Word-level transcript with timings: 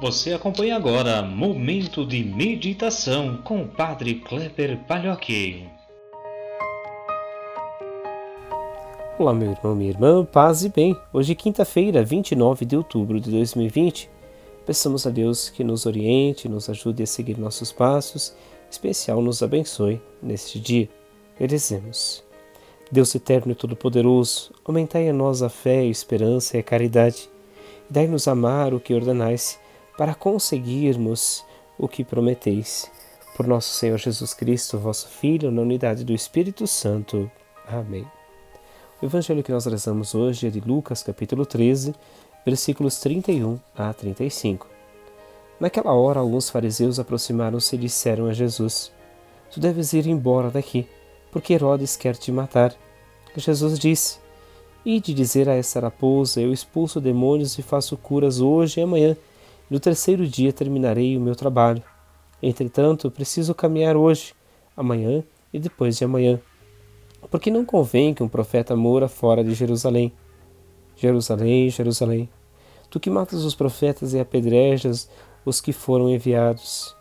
Você 0.00 0.32
acompanha 0.32 0.76
agora 0.76 1.22
Momento 1.22 2.06
de 2.06 2.22
Meditação 2.22 3.38
com 3.38 3.62
o 3.62 3.66
Padre 3.66 4.14
Kleber 4.14 4.78
Palhoque. 4.86 5.66
Olá, 9.18 9.34
meu 9.34 9.50
irmão, 9.50 9.74
minha 9.74 9.90
irmã, 9.90 10.24
paz 10.24 10.62
e 10.62 10.68
bem. 10.68 10.96
Hoje, 11.12 11.34
quinta-feira, 11.34 12.04
29 12.04 12.64
de 12.64 12.76
outubro 12.76 13.18
de 13.18 13.28
2020. 13.28 14.08
Peçamos 14.64 15.04
a 15.04 15.10
Deus 15.10 15.50
que 15.50 15.64
nos 15.64 15.84
oriente, 15.84 16.48
nos 16.48 16.70
ajude 16.70 17.02
a 17.02 17.06
seguir 17.06 17.36
nossos 17.36 17.72
passos, 17.72 18.32
em 18.68 18.70
especial 18.70 19.20
nos 19.20 19.42
abençoe 19.42 20.00
neste 20.22 20.60
dia. 20.60 20.88
Merecemos. 21.40 22.22
Deus 22.88 23.12
eterno 23.16 23.50
e 23.50 23.56
todo-poderoso, 23.56 24.52
aumentai 24.64 25.08
a 25.08 25.12
nós 25.12 25.42
a 25.42 25.48
fé, 25.48 25.80
a 25.80 25.84
esperança 25.86 26.56
e 26.56 26.60
a 26.60 26.62
caridade, 26.62 27.28
e 27.90 27.92
dai-nos 27.92 28.28
amar 28.28 28.72
o 28.72 28.78
que 28.78 28.94
ordenais 28.94 29.58
para 29.98 30.14
conseguirmos 30.14 31.44
o 31.76 31.88
que 31.88 32.04
prometeis. 32.04 32.88
Por 33.36 33.48
nosso 33.48 33.74
Senhor 33.74 33.98
Jesus 33.98 34.32
Cristo, 34.32 34.78
vosso 34.78 35.08
Filho, 35.08 35.50
na 35.50 35.60
unidade 35.60 36.04
do 36.04 36.14
Espírito 36.14 36.68
Santo. 36.68 37.28
Amém. 37.66 38.06
O 39.02 39.06
evangelho 39.06 39.42
que 39.42 39.50
nós 39.50 39.66
rezamos 39.66 40.14
hoje 40.14 40.46
é 40.46 40.50
de 40.50 40.60
Lucas, 40.60 41.02
capítulo 41.02 41.44
13, 41.44 41.94
versículos 42.46 43.00
31 43.00 43.58
a 43.76 43.92
35. 43.92 44.68
Naquela 45.58 45.92
hora, 45.92 46.20
alguns 46.20 46.48
fariseus 46.48 47.00
aproximaram-se 47.00 47.74
e 47.74 47.78
disseram 47.78 48.26
a 48.26 48.32
Jesus: 48.32 48.92
Tu 49.50 49.58
deves 49.58 49.92
ir 49.92 50.06
embora 50.06 50.48
daqui, 50.48 50.88
porque 51.32 51.54
Herodes 51.54 51.96
quer 51.96 52.16
te 52.16 52.30
matar. 52.30 52.72
Jesus 53.36 53.76
disse: 53.78 54.18
Ide 54.84 55.12
dizer 55.12 55.48
a 55.48 55.54
essa 55.54 55.80
raposa: 55.80 56.40
Eu 56.40 56.52
expulso 56.52 57.00
demônios 57.00 57.58
e 57.58 57.62
faço 57.62 57.96
curas 57.96 58.40
hoje 58.40 58.78
e 58.78 58.82
amanhã 58.84 59.16
no 59.70 59.78
terceiro 59.78 60.26
dia 60.26 60.52
terminarei 60.52 61.16
o 61.16 61.20
meu 61.20 61.34
trabalho. 61.34 61.82
Entretanto, 62.42 63.10
preciso 63.10 63.54
caminhar 63.54 63.96
hoje, 63.96 64.34
amanhã 64.76 65.22
e 65.52 65.58
depois 65.58 65.96
de 65.96 66.04
amanhã. 66.04 66.40
Porque 67.30 67.50
não 67.50 67.64
convém 67.64 68.14
que 68.14 68.22
um 68.22 68.28
profeta 68.28 68.76
mora 68.76 69.08
fora 69.08 69.42
de 69.42 69.54
Jerusalém. 69.54 70.12
Jerusalém, 70.96 71.70
Jerusalém, 71.70 72.28
tu 72.90 72.98
que 72.98 73.10
matas 73.10 73.44
os 73.44 73.54
profetas 73.54 74.14
e 74.14 74.18
apedrejas 74.18 75.08
os 75.44 75.60
que 75.60 75.72
foram 75.72 76.10
enviados. 76.10 76.96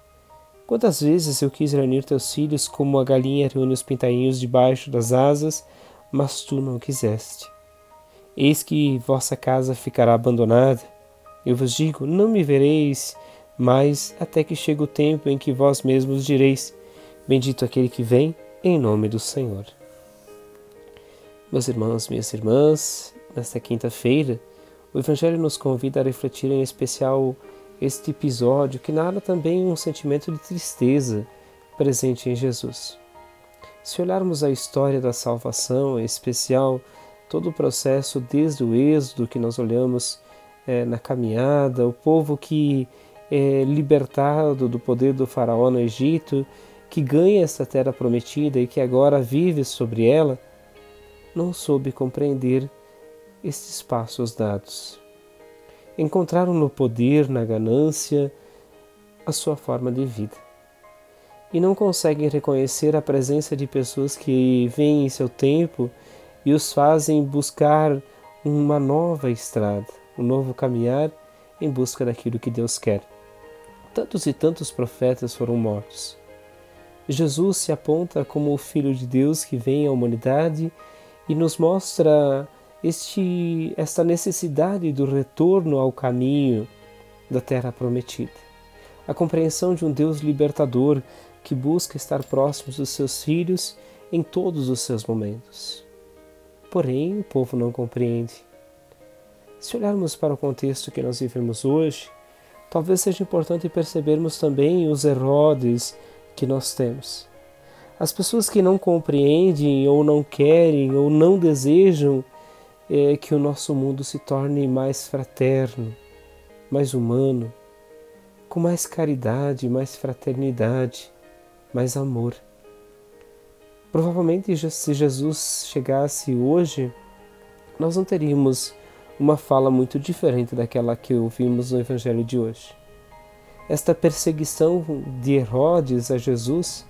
Quantas 0.68 1.02
vezes 1.02 1.42
eu 1.42 1.50
quis 1.50 1.72
reunir 1.72 2.04
teus 2.04 2.34
filhos 2.34 2.68
como 2.68 3.00
a 3.00 3.04
galinha 3.04 3.50
reúne 3.52 3.74
os 3.74 3.82
pintainhos 3.82 4.40
debaixo 4.40 4.92
das 4.92 5.14
asas, 5.14 5.66
mas 6.12 6.42
tu 6.42 6.62
não 6.62 6.78
quiseste. 6.78 7.50
Eis 8.36 8.64
que 8.64 9.00
vossa 9.00 9.36
casa 9.36 9.74
ficará 9.74 10.14
abandonada, 10.14 10.82
eu 11.46 11.56
vos 11.56 11.74
digo: 11.74 12.06
não 12.06 12.28
me 12.28 12.44
vereis 12.44 13.16
mais 13.58 14.16
até 14.20 14.44
que 14.44 14.56
chegue 14.56 14.84
o 14.84 14.88
tempo 14.88 15.30
em 15.30 15.38
que 15.38 15.52
vós 15.52 15.82
mesmos 15.82 16.26
direis: 16.26 16.74
Bendito 17.28 17.66
aquele 17.66 17.90
que 17.90 18.04
vem 18.04 18.36
em 18.64 18.80
nome 18.80 19.10
do 19.10 19.20
Senhor. 19.20 19.66
Meus 21.52 21.68
irmãos, 21.68 22.10
minhas 22.10 22.34
irmãs, 22.34 23.14
nesta 23.36 23.60
quinta-feira, 23.60 24.40
o 24.94 25.00
Evangelho 25.00 25.38
nos 25.38 25.56
convida 25.56 26.02
a 26.02 26.04
refletir 26.04 26.52
em 26.52 26.62
especial 26.62 27.36
este 27.80 28.12
episódio 28.12 28.80
que 28.80 28.92
narra 28.92 29.22
também 29.22 29.66
um 29.66 29.76
sentimento 29.76 30.32
de 30.32 30.40
tristeza 30.40 31.26
presente 31.78 32.30
em 32.30 32.36
Jesus. 32.36 32.98
Se 33.84 34.02
olharmos 34.02 34.44
a 34.44 34.50
história 34.50 35.00
da 35.00 35.14
salvação, 35.14 36.00
em 36.00 36.04
especial 36.04 36.82
todo 37.30 37.50
o 37.50 37.54
processo 37.54 38.20
desde 38.20 38.64
o 38.64 38.74
Êxodo 38.74 39.28
que 39.28 39.40
nós 39.40 39.60
olhamos 39.60 40.20
é, 40.68 40.84
na 40.84 41.00
caminhada, 41.00 41.88
o 41.88 41.94
povo 41.94 42.38
que 42.38 42.88
é 43.32 43.64
libertado 43.64 44.68
do 44.68 44.78
poder 44.78 45.14
do 45.14 45.26
faraó 45.26 45.72
no 45.72 45.80
Egito, 45.80 46.46
que 46.90 47.02
ganha 47.02 47.44
essa 47.44 47.66
terra 47.66 47.94
prometida 47.94 48.60
e 48.60 48.68
que 48.68 48.82
agora 48.82 49.22
vive 49.22 49.64
sobre 49.64 50.06
ela, 50.06 50.38
não 51.34 51.54
soube 51.54 51.92
compreender 51.92 52.70
estes 53.44 53.82
passos 53.82 54.36
dados. 54.36 55.00
Encontraram 55.98 56.54
no 56.54 56.70
poder, 56.70 57.30
na 57.30 57.44
ganância, 57.46 58.32
a 59.26 59.32
sua 59.32 59.56
forma 59.56 59.92
de 59.92 60.06
vida. 60.06 60.36
E 61.52 61.60
não 61.60 61.74
conseguem 61.74 62.28
reconhecer 62.28 62.96
a 62.96 63.02
presença 63.02 63.56
de 63.56 63.66
pessoas 63.66 64.18
que 64.18 64.68
vêm 64.76 65.06
em 65.06 65.10
seu 65.10 65.30
tempo 65.30 65.90
e 66.46 66.54
os 66.54 66.74
fazem 66.74 67.24
buscar 67.24 68.02
uma 68.44 68.80
nova 68.80 69.30
estrada 69.30 70.07
um 70.18 70.24
novo 70.24 70.54
caminhar 70.54 71.12
em 71.60 71.70
busca 71.70 72.06
daquilo 72.06 72.40
que 72.40 72.52
Deus 72.52 72.78
quer. 72.78 73.02
Tantos 73.94 74.26
e 74.26 74.34
tantos 74.34 74.72
profetas 74.72 75.36
foram 75.36 75.56
mortos. 75.56 76.18
Jesus 77.10 77.58
se 77.58 77.72
aponta 77.72 78.26
como 78.26 78.54
o 78.54 78.58
Filho 78.58 78.94
de 78.94 79.08
Deus 79.08 79.46
que 79.46 79.56
vem 79.56 79.88
à 79.88 79.92
humanidade 79.92 80.72
e 81.28 81.34
nos 81.34 81.58
mostra 81.58 82.48
este, 82.84 83.74
esta 83.78 84.04
necessidade 84.04 84.92
do 84.92 85.06
retorno 85.06 85.80
ao 85.80 85.92
caminho 85.92 86.68
da 87.30 87.42
terra 87.42 87.72
prometida. 87.72 88.32
A 89.08 89.14
compreensão 89.14 89.74
de 89.74 89.86
um 89.86 89.92
Deus 89.92 90.20
libertador 90.20 91.02
que 91.44 91.56
busca 91.56 91.96
estar 91.96 92.24
próximo 92.24 92.74
dos 92.74 92.90
seus 92.90 93.24
filhos 93.24 93.78
em 94.12 94.22
todos 94.22 94.70
os 94.70 94.82
seus 94.82 95.06
momentos. 95.06 95.86
Porém, 96.70 97.20
o 97.20 97.24
povo 97.24 97.56
não 97.56 97.72
compreende. 97.72 98.47
Se 99.60 99.76
olharmos 99.76 100.16
para 100.16 100.34
o 100.34 100.38
contexto 100.38 100.92
que 100.92 101.02
nós 101.02 101.20
vivemos 101.20 101.66
hoje, 101.66 102.10
talvez 102.70 103.02
seja 103.02 103.24
importante 103.24 103.68
percebermos 103.68 104.38
também 104.38 104.88
os 104.90 105.04
Herodes 105.04 105.98
que 106.36 106.46
nós 106.46 106.76
temos. 106.76 107.28
As 108.00 108.12
pessoas 108.12 108.48
que 108.48 108.62
não 108.62 108.78
compreendem, 108.78 109.88
ou 109.88 110.04
não 110.04 110.24
querem, 110.24 110.94
ou 110.96 111.10
não 111.10 111.40
desejam 111.40 112.24
é, 112.88 113.18
que 113.18 113.34
o 113.34 113.40
nosso 113.40 113.74
mundo 113.74 114.04
se 114.04 114.20
torne 114.20 114.68
mais 114.68 115.08
fraterno, 115.08 115.96
mais 116.70 116.94
humano, 116.94 117.52
com 118.48 118.60
mais 118.60 118.86
caridade, 118.86 119.68
mais 119.68 119.96
fraternidade, 119.96 121.12
mais 121.74 121.98
amor. 121.98 122.36
Provavelmente, 123.92 124.56
se 124.70 124.94
Jesus 124.94 125.66
chegasse 125.68 126.36
hoje, 126.36 126.94
nós 127.80 127.98
não 127.98 128.04
teríamos 128.04 128.76
uma 129.20 129.38
fala 129.38 129.72
muito 129.72 129.98
diferente 129.98 130.56
daquela 130.56 130.96
que 130.96 131.14
ouvimos 131.14 131.72
no 131.72 131.80
Evangelho 131.80 132.24
de 132.24 132.38
hoje. 132.38 132.76
Esta 133.68 133.94
perseguição 133.94 134.86
de 135.22 135.34
Herodes 135.34 136.12
a 136.12 136.18
Jesus 136.18 136.86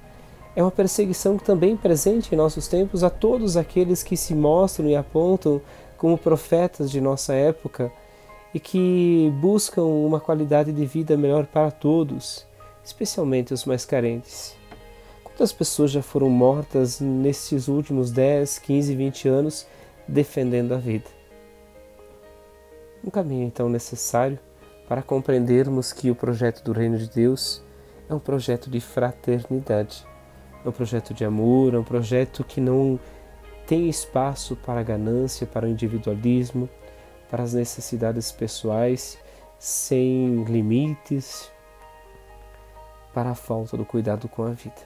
é 0.56 0.62
uma 0.62 0.72
perseguição 0.72 1.38
também 1.38 1.78
presente 1.78 2.34
em 2.34 2.38
nossos 2.38 2.68
tempos 2.68 3.04
a 3.04 3.10
todos 3.10 3.56
aqueles 3.56 4.04
que 4.04 4.18
se 4.18 4.36
mostram 4.36 4.90
e 4.90 4.96
apontam 4.96 5.62
como 5.98 6.18
profetas 6.18 6.92
de 6.92 7.00
nossa 7.00 7.34
época 7.34 7.92
e 8.54 8.60
que 8.60 9.32
buscam 9.40 9.84
uma 9.84 10.20
qualidade 10.20 10.72
de 10.72 10.86
vida 10.86 11.16
melhor 11.18 11.46
para 11.46 11.72
todos, 11.72 12.46
especialmente 12.84 13.54
os 13.54 13.66
mais 13.66 13.86
carentes. 13.86 14.56
Quantas 15.24 15.54
pessoas 15.54 15.92
já 15.92 16.02
foram 16.02 16.30
mortas 16.30 17.00
nesses 17.00 17.68
últimos 17.68 18.12
10, 18.12 18.60
15, 18.60 18.96
20 18.96 19.28
anos 19.28 19.68
defendendo 20.08 20.74
a 20.74 20.78
vida? 20.78 21.17
Um 23.08 23.10
caminho 23.10 23.48
então 23.48 23.70
necessário 23.70 24.38
para 24.86 25.02
compreendermos 25.02 25.94
que 25.94 26.12
o 26.12 26.16
projeto 26.16 26.62
do 26.62 26.74
Reino 26.74 26.98
de 26.98 27.10
Deus 27.10 27.64
é 28.10 28.14
um 28.14 28.20
projeto 28.20 28.70
de 28.70 28.82
fraternidade, 28.82 30.06
é 30.66 30.68
um 30.68 30.74
projeto 30.74 31.14
de 31.14 31.24
amor, 31.24 31.74
é 31.74 31.80
um 31.80 31.86
projeto 31.86 32.44
que 32.44 32.60
não 32.60 33.00
tem 33.66 33.88
espaço 33.88 34.58
para 34.58 34.82
a 34.82 34.84
ganância, 34.84 35.48
para 35.48 35.66
o 35.66 35.70
individualismo, 35.70 36.68
para 37.32 37.44
as 37.44 37.54
necessidades 37.54 38.30
pessoais, 38.30 39.18
sem 39.58 40.44
limites, 40.44 41.50
para 43.14 43.30
a 43.30 43.36
falta 43.36 43.78
do 43.78 43.86
cuidado 43.86 44.28
com 44.28 44.44
a 44.44 44.50
vida. 44.50 44.86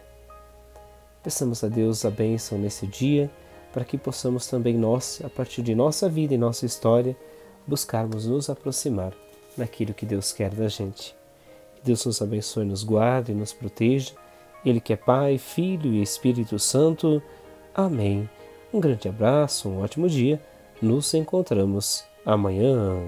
Peçamos 1.23 1.63
a 1.63 1.67
Deus 1.67 2.05
a 2.05 2.11
bênção 2.11 2.59
nesse 2.59 2.85
dia, 2.85 3.31
para 3.73 3.83
que 3.83 3.97
possamos 3.97 4.45
também 4.45 4.77
nós, 4.77 5.23
a 5.25 5.29
partir 5.29 5.63
de 5.63 5.73
nossa 5.73 6.07
vida 6.07 6.35
e 6.35 6.37
nossa 6.37 6.67
história, 6.67 7.17
buscarmos 7.67 8.25
nos 8.25 8.49
aproximar 8.49 9.13
daquilo 9.57 9.93
que 9.93 10.05
Deus 10.05 10.31
quer 10.31 10.49
da 10.49 10.67
gente. 10.67 11.15
Que 11.75 11.83
Deus 11.83 12.05
nos 12.05 12.21
abençoe, 12.21 12.65
nos 12.65 12.83
guarde 12.83 13.31
e 13.31 13.35
nos 13.35 13.53
proteja. 13.53 14.13
Ele 14.65 14.79
que 14.79 14.93
é 14.93 14.97
Pai, 14.97 15.37
Filho 15.37 15.93
e 15.93 16.01
Espírito 16.01 16.57
Santo. 16.59 17.21
Amém. 17.73 18.29
Um 18.73 18.79
grande 18.79 19.07
abraço, 19.07 19.67
um 19.67 19.81
ótimo 19.81 20.07
dia. 20.07 20.41
Nos 20.81 21.13
encontramos 21.13 22.03
amanhã. 22.25 23.01